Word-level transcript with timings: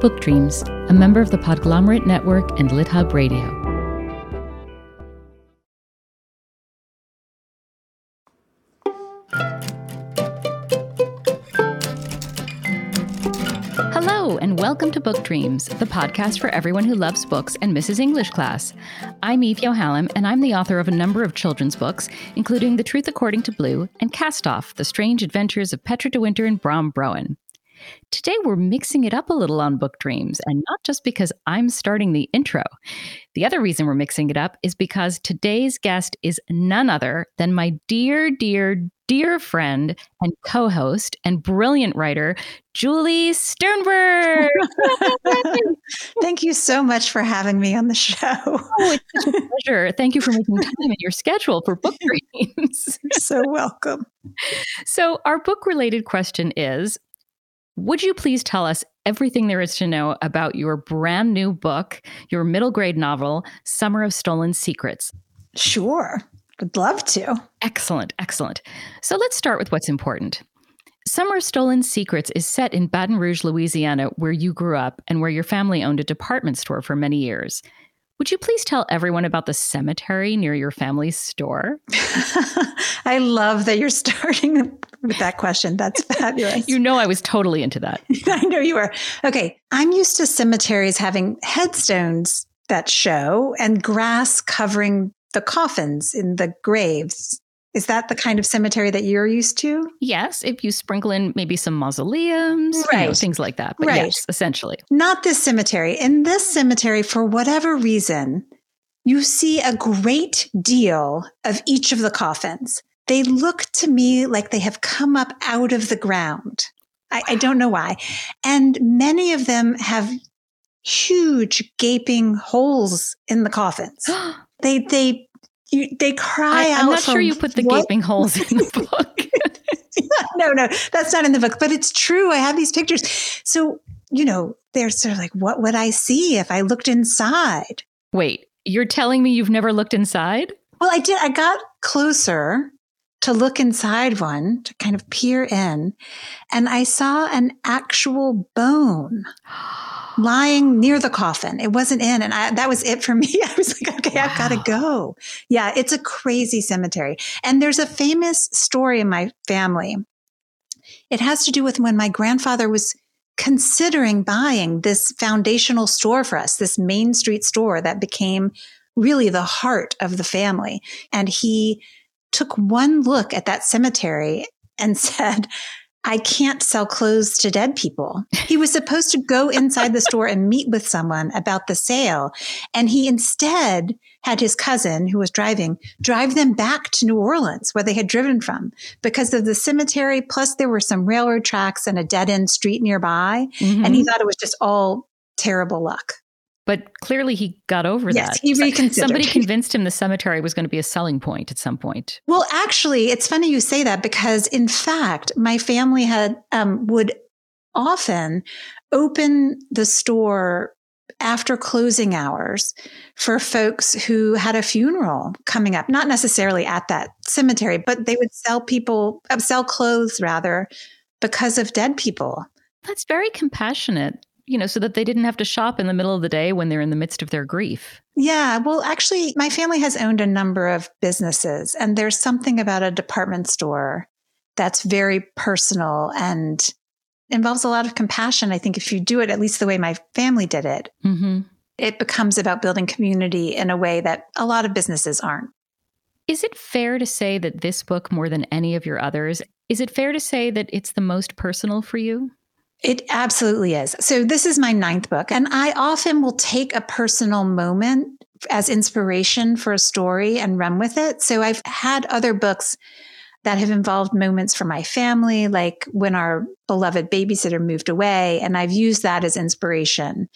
Book 0.00 0.18
Dreams, 0.22 0.62
a 0.88 0.94
member 0.94 1.20
of 1.20 1.30
the 1.30 1.36
Podglomerate 1.36 2.06
Network 2.06 2.58
and 2.58 2.70
LitHub 2.70 3.12
Radio. 3.12 3.44
Hello, 13.92 14.38
and 14.38 14.58
welcome 14.58 14.90
to 14.90 15.00
Book 15.00 15.22
Dreams, 15.22 15.66
the 15.66 15.84
podcast 15.84 16.40
for 16.40 16.48
everyone 16.48 16.84
who 16.84 16.94
loves 16.94 17.26
books 17.26 17.58
and 17.60 17.74
misses 17.74 18.00
English 18.00 18.30
class. 18.30 18.72
I'm 19.22 19.42
Eve 19.42 19.58
Yohalem, 19.58 20.10
and 20.16 20.26
I'm 20.26 20.40
the 20.40 20.54
author 20.54 20.78
of 20.78 20.88
a 20.88 20.92
number 20.92 21.22
of 21.22 21.34
children's 21.34 21.76
books, 21.76 22.08
including 22.36 22.76
The 22.76 22.84
Truth 22.84 23.06
According 23.06 23.42
to 23.42 23.52
Blue 23.52 23.86
and 24.00 24.10
Cast 24.10 24.46
Off 24.46 24.74
The 24.76 24.84
Strange 24.86 25.22
Adventures 25.22 25.74
of 25.74 25.84
Petra 25.84 26.10
de 26.10 26.18
Winter 26.18 26.46
and 26.46 26.58
Bram 26.58 26.90
Broen. 26.90 27.36
Today, 28.10 28.36
we're 28.44 28.56
mixing 28.56 29.04
it 29.04 29.14
up 29.14 29.30
a 29.30 29.34
little 29.34 29.60
on 29.60 29.76
Book 29.76 29.98
Dreams, 29.98 30.40
and 30.46 30.62
not 30.68 30.82
just 30.84 31.04
because 31.04 31.32
I'm 31.46 31.68
starting 31.68 32.12
the 32.12 32.28
intro. 32.32 32.62
The 33.34 33.44
other 33.44 33.60
reason 33.60 33.86
we're 33.86 33.94
mixing 33.94 34.30
it 34.30 34.36
up 34.36 34.56
is 34.62 34.74
because 34.74 35.18
today's 35.20 35.78
guest 35.78 36.16
is 36.22 36.40
none 36.48 36.90
other 36.90 37.26
than 37.38 37.54
my 37.54 37.78
dear, 37.86 38.30
dear, 38.30 38.88
dear 39.10 39.40
friend 39.40 39.96
and 40.20 40.32
co 40.46 40.68
host 40.68 41.16
and 41.24 41.42
brilliant 41.42 41.96
writer, 41.96 42.36
Julie 42.74 43.32
Sternberg. 43.32 44.50
Thank 46.22 46.44
you 46.44 46.52
so 46.52 46.80
much 46.80 47.10
for 47.10 47.22
having 47.22 47.58
me 47.58 47.74
on 47.74 47.88
the 47.88 47.94
show. 47.94 48.16
Oh, 48.46 48.68
it's 48.92 49.04
such 49.24 49.34
a 49.34 49.48
pleasure. 49.66 49.90
Thank 49.90 50.14
you 50.14 50.20
for 50.20 50.30
making 50.30 50.58
time 50.58 50.72
in 50.80 50.94
your 51.00 51.10
schedule 51.10 51.60
for 51.64 51.74
book 51.74 51.96
dreams. 52.00 52.98
You're 53.02 53.10
so 53.18 53.42
welcome. 53.48 54.06
So, 54.86 55.18
our 55.24 55.40
book 55.40 55.66
related 55.66 56.04
question 56.04 56.52
is 56.56 56.96
would 57.76 58.02
you 58.02 58.14
please 58.14 58.44
tell 58.44 58.66
us 58.66 58.84
everything 59.06 59.46
there 59.46 59.60
is 59.60 59.76
to 59.76 59.86
know 59.86 60.16
about 60.22 60.54
your 60.54 60.76
brand 60.76 61.32
new 61.32 61.52
book, 61.52 62.02
your 62.30 62.44
middle 62.44 62.70
grade 62.70 62.96
novel, 62.96 63.44
Summer 63.64 64.02
of 64.02 64.12
Stolen 64.12 64.52
Secrets? 64.52 65.12
Sure. 65.56 66.20
Would 66.60 66.76
love 66.76 67.04
to. 67.06 67.36
Excellent, 67.62 68.12
excellent. 68.18 68.60
So 69.02 69.16
let's 69.16 69.36
start 69.36 69.58
with 69.58 69.72
what's 69.72 69.88
important. 69.88 70.42
Summer 71.06 71.36
of 71.36 71.42
Stolen 71.42 71.82
Secrets 71.82 72.30
is 72.36 72.46
set 72.46 72.74
in 72.74 72.86
Baton 72.86 73.16
Rouge, 73.16 73.42
Louisiana, 73.42 74.08
where 74.16 74.30
you 74.30 74.52
grew 74.52 74.76
up 74.76 75.00
and 75.08 75.20
where 75.20 75.30
your 75.30 75.42
family 75.42 75.82
owned 75.82 75.98
a 75.98 76.04
department 76.04 76.58
store 76.58 76.82
for 76.82 76.94
many 76.94 77.16
years. 77.16 77.62
Would 78.20 78.30
you 78.30 78.36
please 78.36 78.66
tell 78.66 78.84
everyone 78.90 79.24
about 79.24 79.46
the 79.46 79.54
cemetery 79.54 80.36
near 80.36 80.54
your 80.54 80.70
family's 80.70 81.16
store? 81.16 81.80
I 83.06 83.16
love 83.18 83.64
that 83.64 83.78
you're 83.78 83.88
starting 83.88 84.78
with 85.00 85.18
that 85.18 85.38
question. 85.38 85.78
That's 85.78 86.04
fabulous. 86.18 86.68
you 86.68 86.78
know, 86.78 86.98
I 86.98 87.06
was 87.06 87.22
totally 87.22 87.62
into 87.62 87.80
that. 87.80 88.02
I 88.26 88.44
know 88.44 88.58
you 88.58 88.74
were. 88.74 88.92
Okay. 89.24 89.58
I'm 89.72 89.92
used 89.92 90.18
to 90.18 90.26
cemeteries 90.26 90.98
having 90.98 91.38
headstones 91.42 92.46
that 92.68 92.90
show 92.90 93.54
and 93.58 93.82
grass 93.82 94.42
covering 94.42 95.14
the 95.32 95.40
coffins 95.40 96.12
in 96.12 96.36
the 96.36 96.52
graves. 96.62 97.40
Is 97.72 97.86
that 97.86 98.08
the 98.08 98.16
kind 98.16 98.38
of 98.38 98.46
cemetery 98.46 98.90
that 98.90 99.04
you're 99.04 99.26
used 99.26 99.56
to? 99.58 99.88
Yes, 100.00 100.42
if 100.42 100.64
you 100.64 100.72
sprinkle 100.72 101.12
in 101.12 101.32
maybe 101.36 101.56
some 101.56 101.74
mausoleums, 101.74 102.76
right. 102.92 103.02
You 103.02 103.08
know, 103.08 103.14
things 103.14 103.38
like 103.38 103.56
that. 103.56 103.76
But 103.78 103.88
right. 103.88 104.06
yes, 104.06 104.24
essentially. 104.28 104.78
Not 104.90 105.22
this 105.22 105.40
cemetery. 105.42 105.94
In 105.94 106.24
this 106.24 106.46
cemetery, 106.46 107.02
for 107.02 107.24
whatever 107.24 107.76
reason, 107.76 108.44
you 109.04 109.22
see 109.22 109.60
a 109.60 109.76
great 109.76 110.50
deal 110.60 111.24
of 111.44 111.62
each 111.66 111.92
of 111.92 112.00
the 112.00 112.10
coffins. 112.10 112.82
They 113.06 113.22
look 113.22 113.62
to 113.74 113.88
me 113.88 114.26
like 114.26 114.50
they 114.50 114.58
have 114.60 114.80
come 114.80 115.16
up 115.16 115.32
out 115.42 115.72
of 115.72 115.88
the 115.88 115.96
ground. 115.96 116.64
I, 117.10 117.22
I 117.28 117.34
don't 117.36 117.58
know 117.58 117.68
why. 117.68 117.96
And 118.44 118.78
many 118.80 119.32
of 119.32 119.46
them 119.46 119.74
have 119.78 120.10
huge 120.82 121.72
gaping 121.78 122.34
holes 122.34 123.16
in 123.28 123.44
the 123.44 123.50
coffins. 123.50 124.08
they 124.62 124.80
they 124.80 125.28
you, 125.70 125.88
they 125.98 126.12
cry 126.12 126.68
I, 126.68 126.72
out. 126.72 126.80
I'm 126.80 126.86
not 126.86 127.02
sure 127.02 127.20
you 127.20 127.34
put 127.34 127.54
the 127.54 127.62
what? 127.62 127.82
gaping 127.82 128.00
holes 128.02 128.36
in 128.36 128.58
the 128.58 128.88
book. 128.90 129.20
no, 130.36 130.52
no, 130.52 130.68
that's 130.92 131.12
not 131.12 131.24
in 131.24 131.32
the 131.32 131.40
book, 131.40 131.58
but 131.58 131.70
it's 131.70 131.92
true. 131.92 132.30
I 132.32 132.36
have 132.36 132.56
these 132.56 132.72
pictures. 132.72 133.02
So, 133.44 133.80
you 134.10 134.24
know, 134.24 134.56
they're 134.74 134.90
sort 134.90 135.12
of 135.12 135.18
like, 135.18 135.32
what 135.34 135.62
would 135.62 135.74
I 135.74 135.90
see 135.90 136.38
if 136.38 136.50
I 136.50 136.62
looked 136.62 136.88
inside? 136.88 137.82
Wait, 138.12 138.46
you're 138.64 138.84
telling 138.84 139.22
me 139.22 139.30
you've 139.30 139.50
never 139.50 139.72
looked 139.72 139.94
inside? 139.94 140.52
Well, 140.80 140.90
I 140.92 140.98
did. 140.98 141.18
I 141.20 141.28
got 141.28 141.60
closer 141.82 142.70
to 143.22 143.32
look 143.32 143.60
inside 143.60 144.20
one 144.20 144.62
to 144.64 144.74
kind 144.74 144.94
of 144.94 145.08
peer 145.10 145.44
in, 145.44 145.92
and 146.50 146.68
I 146.68 146.84
saw 146.84 147.26
an 147.26 147.52
actual 147.64 148.48
bone 148.54 149.24
lying 150.22 150.80
near 150.80 150.98
the 150.98 151.10
coffin. 151.10 151.60
It 151.60 151.72
wasn't 151.72 152.02
in, 152.02 152.22
and 152.22 152.32
I, 152.32 152.52
that 152.52 152.68
was 152.68 152.82
it 152.84 153.02
for 153.02 153.14
me. 153.16 153.28
I 153.44 153.54
was 153.56 153.80
like, 153.80 153.94
okay, 153.98 154.16
wow. 154.16 154.26
I've 154.26 154.38
got 154.38 154.48
to 154.48 154.62
go. 154.64 155.16
Yeah, 155.48 155.72
it's 155.76 155.92
a 155.92 155.98
crazy 155.98 156.60
cemetery, 156.60 157.16
and 157.42 157.60
there's 157.60 157.78
a 157.78 157.86
famous 157.86 158.48
story 158.52 159.00
in 159.00 159.08
my 159.08 159.30
family. 159.46 159.96
It 161.10 161.20
has 161.20 161.44
to 161.44 161.52
do 161.52 161.62
with 161.62 161.80
when 161.80 161.96
my 161.96 162.08
grandfather 162.08 162.68
was 162.68 162.94
considering 163.36 164.22
buying 164.22 164.82
this 164.82 165.12
foundational 165.18 165.86
store 165.86 166.24
for 166.24 166.36
us, 166.36 166.56
this 166.56 166.78
Main 166.78 167.14
Street 167.14 167.44
store 167.44 167.80
that 167.80 168.00
became 168.00 168.52
really 168.96 169.28
the 169.28 169.42
heart 169.42 169.94
of 170.00 170.16
the 170.16 170.24
family, 170.24 170.80
and 171.12 171.28
he 171.28 171.82
took 172.32 172.56
one 172.56 173.02
look 173.02 173.34
at 173.34 173.46
that 173.46 173.64
cemetery 173.64 174.46
and 174.78 174.96
said, 174.98 175.46
I 176.04 176.18
can't 176.18 176.62
sell 176.62 176.86
clothes 176.86 177.36
to 177.38 177.50
dead 177.50 177.76
people. 177.76 178.24
He 178.46 178.56
was 178.56 178.72
supposed 178.72 179.10
to 179.12 179.22
go 179.22 179.48
inside 179.48 179.92
the 179.92 180.00
store 180.00 180.26
and 180.26 180.48
meet 180.48 180.68
with 180.68 180.88
someone 180.88 181.30
about 181.34 181.66
the 181.66 181.74
sale. 181.74 182.32
And 182.74 182.88
he 182.88 183.06
instead 183.06 183.96
had 184.22 184.40
his 184.40 184.54
cousin 184.54 185.08
who 185.08 185.18
was 185.18 185.30
driving 185.30 185.78
drive 186.00 186.34
them 186.34 186.54
back 186.54 186.90
to 186.92 187.06
New 187.06 187.18
Orleans 187.18 187.70
where 187.72 187.84
they 187.84 187.94
had 187.94 188.06
driven 188.06 188.40
from 188.40 188.72
because 189.02 189.34
of 189.34 189.44
the 189.44 189.54
cemetery. 189.54 190.22
Plus 190.22 190.54
there 190.54 190.68
were 190.68 190.80
some 190.80 191.06
railroad 191.06 191.44
tracks 191.44 191.86
and 191.86 191.98
a 191.98 192.04
dead 192.04 192.30
end 192.30 192.48
street 192.50 192.82
nearby. 192.82 193.46
Mm-hmm. 193.58 193.84
And 193.84 193.94
he 193.94 194.04
thought 194.04 194.20
it 194.20 194.26
was 194.26 194.36
just 194.36 194.56
all 194.60 195.08
terrible 195.36 195.82
luck. 195.82 196.14
But 196.70 197.00
clearly 197.00 197.34
he 197.34 197.60
got 197.66 197.84
over 197.84 198.12
yes, 198.12 198.28
that. 198.28 198.40
He 198.40 198.54
reconsidered. 198.54 199.08
Somebody 199.08 199.24
convinced 199.24 199.74
him 199.74 199.82
the 199.82 199.90
cemetery 199.90 200.40
was 200.40 200.54
going 200.54 200.66
to 200.66 200.70
be 200.70 200.78
a 200.78 200.84
selling 200.84 201.18
point 201.18 201.50
at 201.50 201.58
some 201.58 201.76
point. 201.76 202.20
Well, 202.28 202.46
actually, 202.52 203.10
it's 203.10 203.26
funny 203.26 203.50
you 203.50 203.58
say 203.58 203.82
that 203.82 204.04
because 204.04 204.46
in 204.46 204.68
fact, 204.68 205.32
my 205.36 205.58
family 205.58 206.04
had 206.04 206.36
um, 206.52 206.86
would 206.86 207.12
often 207.74 208.44
open 208.92 209.58
the 209.72 209.84
store 209.84 210.72
after 211.18 211.56
closing 211.56 212.14
hours 212.14 212.72
for 213.16 213.40
folks 213.40 213.94
who 214.04 214.34
had 214.34 214.54
a 214.54 214.62
funeral 214.62 215.34
coming 215.46 215.74
up, 215.74 215.88
not 215.88 216.06
necessarily 216.06 216.64
at 216.64 216.86
that 216.86 217.10
cemetery, 217.26 217.78
but 217.78 218.06
they 218.06 218.14
would 218.14 218.32
sell 218.32 218.60
people, 218.60 219.22
uh, 219.28 219.40
sell 219.40 219.64
clothes 219.64 220.20
rather, 220.20 220.68
because 221.20 221.58
of 221.58 221.72
dead 221.72 221.96
people. 221.96 222.44
That's 222.84 223.04
very 223.06 223.28
compassionate 223.30 224.24
you 224.50 224.58
know, 224.58 224.66
so 224.66 224.80
that 224.80 224.94
they 224.94 225.04
didn't 225.04 225.22
have 225.22 225.36
to 225.36 225.44
shop 225.44 225.78
in 225.78 225.86
the 225.86 225.94
middle 225.94 226.12
of 226.12 226.22
the 226.22 226.28
day 226.28 226.52
when 226.52 226.68
they're 226.68 226.80
in 226.80 226.90
the 226.90 226.96
midst 226.96 227.22
of 227.22 227.30
their 227.30 227.44
grief. 227.44 228.02
Yeah. 228.16 228.58
Well, 228.58 228.82
actually, 228.82 229.32
my 229.36 229.48
family 229.48 229.78
has 229.78 229.96
owned 229.96 230.20
a 230.20 230.26
number 230.26 230.66
of 230.66 230.90
businesses, 231.00 231.76
and 231.76 231.96
there's 231.96 232.18
something 232.18 232.58
about 232.58 232.82
a 232.82 232.90
department 232.90 233.48
store 233.48 234.08
that's 234.56 234.82
very 234.82 235.20
personal 235.36 236.10
and 236.16 236.68
involves 237.28 237.62
a 237.62 237.68
lot 237.68 237.86
of 237.86 237.94
compassion. 237.94 238.50
I 238.50 238.58
think 238.58 238.76
if 238.76 238.92
you 238.92 238.98
do 238.98 239.20
it 239.20 239.30
at 239.30 239.38
least 239.38 239.60
the 239.60 239.68
way 239.68 239.78
my 239.78 239.94
family 240.16 240.46
did 240.46 240.64
it, 240.64 240.88
mm-hmm. 241.04 241.42
it 241.78 242.00
becomes 242.00 242.36
about 242.36 242.60
building 242.60 242.86
community 242.86 243.54
in 243.54 243.70
a 243.70 243.76
way 243.76 244.00
that 244.00 244.24
a 244.36 244.44
lot 244.44 244.64
of 244.64 244.74
businesses 244.74 245.20
aren't. 245.20 245.50
Is 246.26 246.42
it 246.42 246.58
fair 246.58 246.98
to 246.98 247.06
say 247.06 247.38
that 247.38 247.60
this 247.60 247.84
book, 247.84 248.10
more 248.10 248.28
than 248.28 248.46
any 248.46 248.74
of 248.74 248.84
your 248.84 249.00
others, 249.00 249.42
is 249.68 249.80
it 249.80 249.92
fair 249.92 250.10
to 250.10 250.18
say 250.18 250.50
that 250.50 250.68
it's 250.72 250.90
the 250.90 251.00
most 251.00 251.36
personal 251.36 251.82
for 251.82 251.98
you? 251.98 252.32
It 252.82 253.02
absolutely 253.10 253.74
is. 253.74 253.94
So, 254.00 254.24
this 254.24 254.46
is 254.46 254.58
my 254.58 254.72
ninth 254.72 255.10
book, 255.10 255.30
and 255.30 255.48
I 255.50 255.72
often 255.72 256.22
will 256.22 256.36
take 256.36 256.74
a 256.74 256.80
personal 256.80 257.44
moment 257.44 258.24
as 258.48 258.70
inspiration 258.70 259.56
for 259.56 259.74
a 259.74 259.78
story 259.78 260.38
and 260.38 260.58
run 260.58 260.78
with 260.78 260.96
it. 260.96 261.20
So, 261.20 261.42
I've 261.42 261.60
had 261.66 262.06
other 262.06 262.32
books 262.32 262.76
that 263.44 263.58
have 263.58 263.70
involved 263.70 264.14
moments 264.14 264.54
for 264.54 264.64
my 264.64 264.82
family, 264.82 265.48
like 265.48 265.86
when 265.92 266.14
our 266.14 266.46
beloved 266.68 267.10
babysitter 267.10 267.60
moved 267.60 267.90
away, 267.90 268.40
and 268.40 268.56
I've 268.56 268.72
used 268.72 269.02
that 269.02 269.24
as 269.24 269.36
inspiration. 269.36 270.28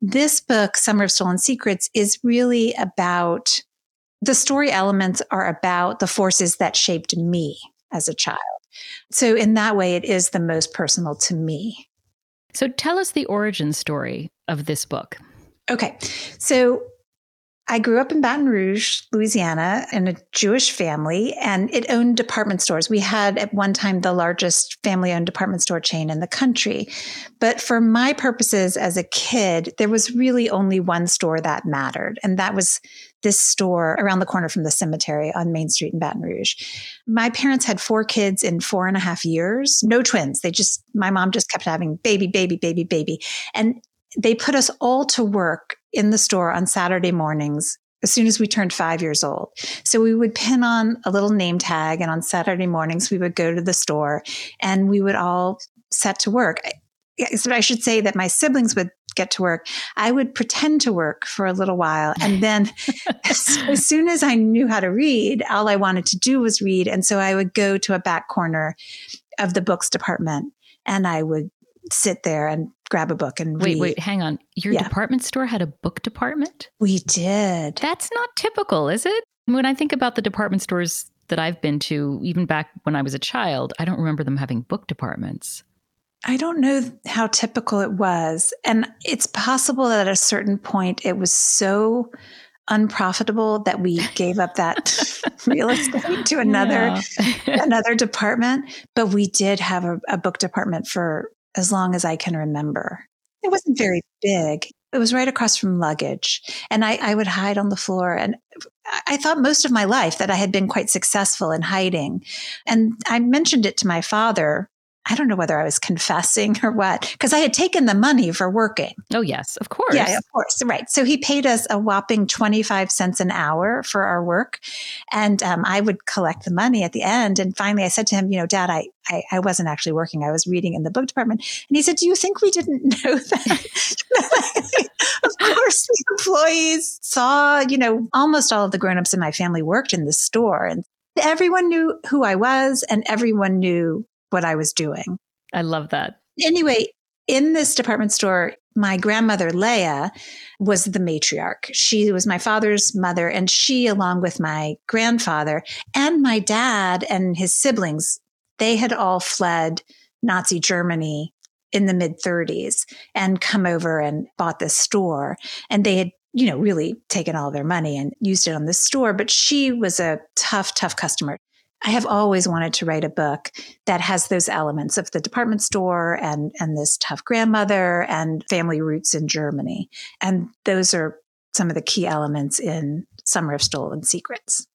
This 0.00 0.40
book, 0.40 0.78
Summer 0.78 1.04
of 1.04 1.12
Stolen 1.12 1.38
Secrets, 1.38 1.90
is 1.94 2.18
really 2.22 2.72
about 2.78 3.60
the 4.22 4.34
story 4.34 4.70
elements 4.70 5.20
are 5.30 5.48
about 5.48 5.98
the 5.98 6.06
forces 6.06 6.56
that 6.56 6.76
shaped 6.76 7.14
me 7.16 7.58
as 7.92 8.08
a 8.08 8.14
child. 8.14 8.38
So, 9.12 9.36
in 9.36 9.52
that 9.54 9.76
way, 9.76 9.96
it 9.96 10.04
is 10.06 10.30
the 10.30 10.40
most 10.40 10.72
personal 10.72 11.14
to 11.16 11.34
me. 11.34 11.89
So 12.52 12.68
tell 12.68 12.98
us 12.98 13.12
the 13.12 13.26
origin 13.26 13.72
story 13.72 14.30
of 14.48 14.66
this 14.66 14.84
book. 14.84 15.18
Okay. 15.70 15.96
So 16.38 16.82
I 17.70 17.78
grew 17.78 18.00
up 18.00 18.10
in 18.10 18.20
Baton 18.20 18.48
Rouge, 18.48 19.02
Louisiana, 19.12 19.86
in 19.92 20.08
a 20.08 20.16
Jewish 20.32 20.72
family, 20.72 21.34
and 21.34 21.72
it 21.72 21.88
owned 21.88 22.16
department 22.16 22.60
stores. 22.60 22.90
We 22.90 22.98
had 22.98 23.38
at 23.38 23.54
one 23.54 23.72
time 23.72 24.00
the 24.00 24.12
largest 24.12 24.78
family 24.82 25.12
owned 25.12 25.26
department 25.26 25.62
store 25.62 25.78
chain 25.78 26.10
in 26.10 26.18
the 26.18 26.26
country. 26.26 26.88
But 27.38 27.60
for 27.60 27.80
my 27.80 28.12
purposes 28.12 28.76
as 28.76 28.96
a 28.96 29.04
kid, 29.04 29.72
there 29.78 29.88
was 29.88 30.10
really 30.10 30.50
only 30.50 30.80
one 30.80 31.06
store 31.06 31.40
that 31.40 31.64
mattered, 31.64 32.18
and 32.24 32.40
that 32.40 32.56
was 32.56 32.80
this 33.22 33.40
store 33.40 33.96
around 34.00 34.18
the 34.18 34.26
corner 34.26 34.48
from 34.48 34.64
the 34.64 34.70
cemetery 34.70 35.32
on 35.34 35.52
Main 35.52 35.68
Street 35.68 35.92
in 35.92 35.98
Baton 35.98 36.22
Rouge. 36.22 36.54
My 37.06 37.30
parents 37.30 37.64
had 37.64 37.80
four 37.80 38.04
kids 38.04 38.42
in 38.42 38.60
four 38.60 38.86
and 38.86 38.96
a 38.96 39.00
half 39.00 39.24
years, 39.24 39.82
no 39.82 40.02
twins. 40.02 40.40
They 40.40 40.50
just, 40.50 40.82
my 40.94 41.10
mom 41.10 41.30
just 41.30 41.50
kept 41.50 41.64
having 41.64 41.96
baby, 41.96 42.26
baby, 42.26 42.56
baby, 42.56 42.84
baby. 42.84 43.20
And 43.54 43.82
they 44.18 44.34
put 44.34 44.54
us 44.54 44.70
all 44.80 45.04
to 45.06 45.22
work 45.22 45.76
in 45.92 46.10
the 46.10 46.18
store 46.18 46.52
on 46.52 46.66
Saturday 46.66 47.12
mornings 47.12 47.78
as 48.02 48.10
soon 48.10 48.26
as 48.26 48.40
we 48.40 48.46
turned 48.46 48.72
five 48.72 49.02
years 49.02 49.22
old. 49.22 49.50
So 49.84 50.00
we 50.00 50.14
would 50.14 50.34
pin 50.34 50.64
on 50.64 50.96
a 51.04 51.10
little 51.10 51.30
name 51.30 51.58
tag, 51.58 52.00
and 52.00 52.10
on 52.10 52.22
Saturday 52.22 52.66
mornings, 52.66 53.10
we 53.10 53.18
would 53.18 53.34
go 53.34 53.54
to 53.54 53.60
the 53.60 53.74
store 53.74 54.22
and 54.62 54.88
we 54.88 55.02
would 55.02 55.14
all 55.14 55.60
set 55.90 56.18
to 56.20 56.30
work. 56.30 56.60
I 57.50 57.60
should 57.60 57.82
say 57.82 58.00
that 58.00 58.16
my 58.16 58.28
siblings 58.28 58.74
would 58.74 58.90
get 59.14 59.30
to 59.32 59.42
work. 59.42 59.66
I 59.96 60.10
would 60.10 60.34
pretend 60.34 60.80
to 60.82 60.92
work 60.92 61.26
for 61.26 61.46
a 61.46 61.52
little 61.52 61.76
while. 61.76 62.14
And 62.20 62.42
then 62.42 62.70
as, 63.24 63.84
soon 63.84 64.08
as 64.08 64.22
I 64.22 64.34
knew 64.34 64.68
how 64.68 64.80
to 64.80 64.88
read, 64.88 65.42
all 65.50 65.68
I 65.68 65.76
wanted 65.76 66.06
to 66.06 66.18
do 66.18 66.40
was 66.40 66.60
read. 66.60 66.88
And 66.88 67.04
so 67.04 67.18
I 67.18 67.34
would 67.34 67.54
go 67.54 67.78
to 67.78 67.94
a 67.94 67.98
back 67.98 68.28
corner 68.28 68.76
of 69.38 69.54
the 69.54 69.62
books 69.62 69.88
department 69.90 70.52
and 70.86 71.06
I 71.06 71.22
would 71.22 71.50
sit 71.92 72.22
there 72.22 72.48
and 72.48 72.68
grab 72.90 73.10
a 73.10 73.14
book 73.14 73.40
and 73.40 73.56
wait, 73.56 73.64
read. 73.64 73.80
wait, 73.80 73.80
wait, 73.80 73.98
hang 73.98 74.22
on. 74.22 74.38
Your 74.56 74.74
yeah. 74.74 74.82
department 74.82 75.24
store 75.24 75.46
had 75.46 75.62
a 75.62 75.66
book 75.66 76.02
department? 76.02 76.68
We 76.78 76.98
did. 76.98 77.76
That's 77.76 78.10
not 78.12 78.28
typical, 78.36 78.88
is 78.88 79.06
it? 79.06 79.24
When 79.46 79.66
I 79.66 79.74
think 79.74 79.92
about 79.92 80.14
the 80.14 80.22
department 80.22 80.62
stores 80.62 81.10
that 81.28 81.38
I've 81.38 81.60
been 81.60 81.78
to, 81.80 82.20
even 82.22 82.44
back 82.44 82.70
when 82.82 82.94
I 82.94 83.02
was 83.02 83.14
a 83.14 83.18
child, 83.18 83.72
I 83.78 83.84
don't 83.84 83.98
remember 83.98 84.24
them 84.24 84.36
having 84.36 84.62
book 84.62 84.86
departments. 84.86 85.64
I 86.24 86.36
don't 86.36 86.60
know 86.60 86.82
how 87.06 87.28
typical 87.28 87.80
it 87.80 87.92
was. 87.92 88.52
And 88.64 88.86
it's 89.04 89.26
possible 89.26 89.88
that 89.88 90.06
at 90.06 90.12
a 90.12 90.16
certain 90.16 90.58
point 90.58 91.04
it 91.04 91.16
was 91.16 91.32
so 91.32 92.10
unprofitable 92.68 93.60
that 93.60 93.80
we 93.80 94.00
gave 94.14 94.38
up 94.38 94.54
that 94.54 94.96
real 95.46 95.70
estate 95.70 96.26
to 96.26 96.38
another 96.38 97.00
yeah. 97.18 97.34
another 97.62 97.94
department. 97.94 98.70
But 98.94 99.08
we 99.08 99.26
did 99.26 99.60
have 99.60 99.84
a, 99.84 100.00
a 100.08 100.18
book 100.18 100.38
department 100.38 100.86
for 100.86 101.30
as 101.56 101.72
long 101.72 101.94
as 101.94 102.04
I 102.04 102.16
can 102.16 102.36
remember. 102.36 103.04
It 103.42 103.50
wasn't 103.50 103.78
very 103.78 104.02
big. 104.20 104.66
It 104.92 104.98
was 104.98 105.14
right 105.14 105.28
across 105.28 105.56
from 105.56 105.78
luggage. 105.78 106.42
And 106.70 106.84
I, 106.84 106.98
I, 107.00 107.14
would 107.14 107.28
hide 107.28 107.58
on 107.58 107.68
the 107.68 107.76
floor. 107.76 108.14
And 108.14 108.36
I 109.06 109.16
thought 109.16 109.38
most 109.38 109.64
of 109.64 109.70
my 109.70 109.84
life 109.84 110.18
that 110.18 110.30
I 110.30 110.34
had 110.34 110.50
been 110.50 110.66
quite 110.68 110.90
successful 110.90 111.52
in 111.52 111.62
hiding. 111.62 112.24
And 112.66 112.94
I 113.06 113.20
mentioned 113.20 113.66
it 113.66 113.76
to 113.78 113.86
my 113.86 114.00
father 114.00 114.68
I 115.06 115.16
don't 115.16 115.28
know 115.28 115.36
whether 115.36 115.58
I 115.58 115.64
was 115.64 115.78
confessing 115.78 116.56
or 116.62 116.72
what, 116.72 117.08
because 117.12 117.32
I 117.32 117.38
had 117.38 117.52
taken 117.52 117.86
the 117.86 117.94
money 117.94 118.32
for 118.32 118.50
working. 118.50 118.94
Oh, 119.12 119.22
yes, 119.22 119.56
of 119.56 119.68
course. 119.70 119.94
Yeah, 119.94 120.16
of 120.16 120.24
course. 120.30 120.62
Right. 120.64 120.88
So 120.90 121.04
he 121.04 121.16
paid 121.16 121.46
us 121.46 121.66
a 121.70 121.78
whopping 121.78 122.26
25 122.26 122.90
cents 122.90 123.18
an 123.18 123.30
hour 123.30 123.82
for 123.82 124.04
our 124.04 124.22
work. 124.22 124.60
And 125.10 125.42
um, 125.42 125.64
I 125.66 125.80
would 125.80 126.04
collect 126.06 126.44
the 126.44 126.52
money 126.52 126.82
at 126.82 126.92
the 126.92 127.02
end. 127.02 127.38
And 127.38 127.56
finally, 127.56 127.84
I 127.84 127.88
said 127.88 128.06
to 128.08 128.16
him, 128.16 128.30
you 128.30 128.38
know, 128.38 128.46
Dad, 128.46 128.68
I, 128.68 128.88
I, 129.08 129.22
I, 129.32 129.38
wasn't 129.40 129.68
actually 129.68 129.92
working. 129.92 130.22
I 130.22 130.30
was 130.30 130.46
reading 130.46 130.74
in 130.74 130.82
the 130.82 130.90
book 130.90 131.06
department. 131.06 131.40
And 131.68 131.76
he 131.76 131.82
said, 131.82 131.96
Do 131.96 132.06
you 132.06 132.14
think 132.14 132.42
we 132.42 132.50
didn't 132.50 132.84
know 133.04 133.16
that? 133.16 133.66
of 135.24 135.38
course, 135.38 135.86
the 135.86 136.04
employees 136.12 136.98
saw, 137.02 137.60
you 137.60 137.78
know, 137.78 138.06
almost 138.12 138.52
all 138.52 138.66
of 138.66 138.70
the 138.70 138.78
grown-ups 138.78 139.14
in 139.14 139.20
my 139.20 139.32
family 139.32 139.62
worked 139.62 139.92
in 139.92 140.04
the 140.04 140.12
store. 140.12 140.66
And 140.66 140.84
everyone 141.20 141.68
knew 141.68 141.98
who 142.08 142.22
I 142.22 142.34
was 142.34 142.84
and 142.88 143.02
everyone 143.06 143.58
knew 143.58 144.06
what 144.30 144.44
I 144.44 144.54
was 144.54 144.72
doing. 144.72 145.18
I 145.52 145.62
love 145.62 145.90
that. 145.90 146.20
Anyway, 146.42 146.86
in 147.26 147.52
this 147.52 147.74
department 147.74 148.12
store, 148.12 148.54
my 148.76 148.96
grandmother 148.96 149.50
Leah 149.50 150.12
was 150.58 150.84
the 150.84 151.00
matriarch. 151.00 151.70
She 151.72 152.12
was 152.12 152.26
my 152.26 152.38
father's 152.38 152.94
mother, 152.94 153.28
and 153.28 153.50
she, 153.50 153.86
along 153.86 154.22
with 154.22 154.40
my 154.40 154.76
grandfather 154.86 155.62
and 155.94 156.22
my 156.22 156.38
dad 156.38 157.04
and 157.10 157.36
his 157.36 157.54
siblings, 157.54 158.20
they 158.58 158.76
had 158.76 158.92
all 158.92 159.20
fled 159.20 159.82
Nazi 160.22 160.60
Germany 160.60 161.32
in 161.72 161.86
the 161.86 161.94
mid 161.94 162.20
30s 162.20 162.84
and 163.14 163.40
come 163.40 163.66
over 163.66 164.00
and 164.00 164.26
bought 164.36 164.58
this 164.58 164.76
store. 164.76 165.36
And 165.68 165.84
they 165.84 165.96
had, 165.96 166.10
you 166.32 166.46
know, 166.46 166.58
really 166.58 166.94
taken 167.08 167.36
all 167.36 167.50
their 167.50 167.64
money 167.64 167.96
and 167.96 168.12
used 168.20 168.46
it 168.46 168.54
on 168.54 168.66
this 168.66 168.82
store. 168.82 169.12
But 169.12 169.30
she 169.30 169.72
was 169.72 170.00
a 170.00 170.20
tough, 170.36 170.74
tough 170.74 170.96
customer. 170.96 171.38
I 171.82 171.90
have 171.90 172.06
always 172.06 172.46
wanted 172.46 172.74
to 172.74 172.86
write 172.86 173.04
a 173.04 173.08
book 173.08 173.50
that 173.86 174.00
has 174.00 174.28
those 174.28 174.48
elements 174.48 174.98
of 174.98 175.10
the 175.10 175.20
department 175.20 175.62
store 175.62 176.18
and, 176.20 176.52
and 176.60 176.76
this 176.76 176.98
tough 176.98 177.24
grandmother 177.24 178.02
and 178.02 178.44
family 178.48 178.80
roots 178.80 179.14
in 179.14 179.28
Germany. 179.28 179.88
And 180.20 180.48
those 180.64 180.92
are 180.92 181.18
some 181.54 181.68
of 181.68 181.74
the 181.74 181.82
key 181.82 182.06
elements 182.06 182.60
in 182.60 183.06
Summer 183.24 183.54
of 183.54 183.62
Stolen 183.62 184.02
Secrets. 184.02 184.66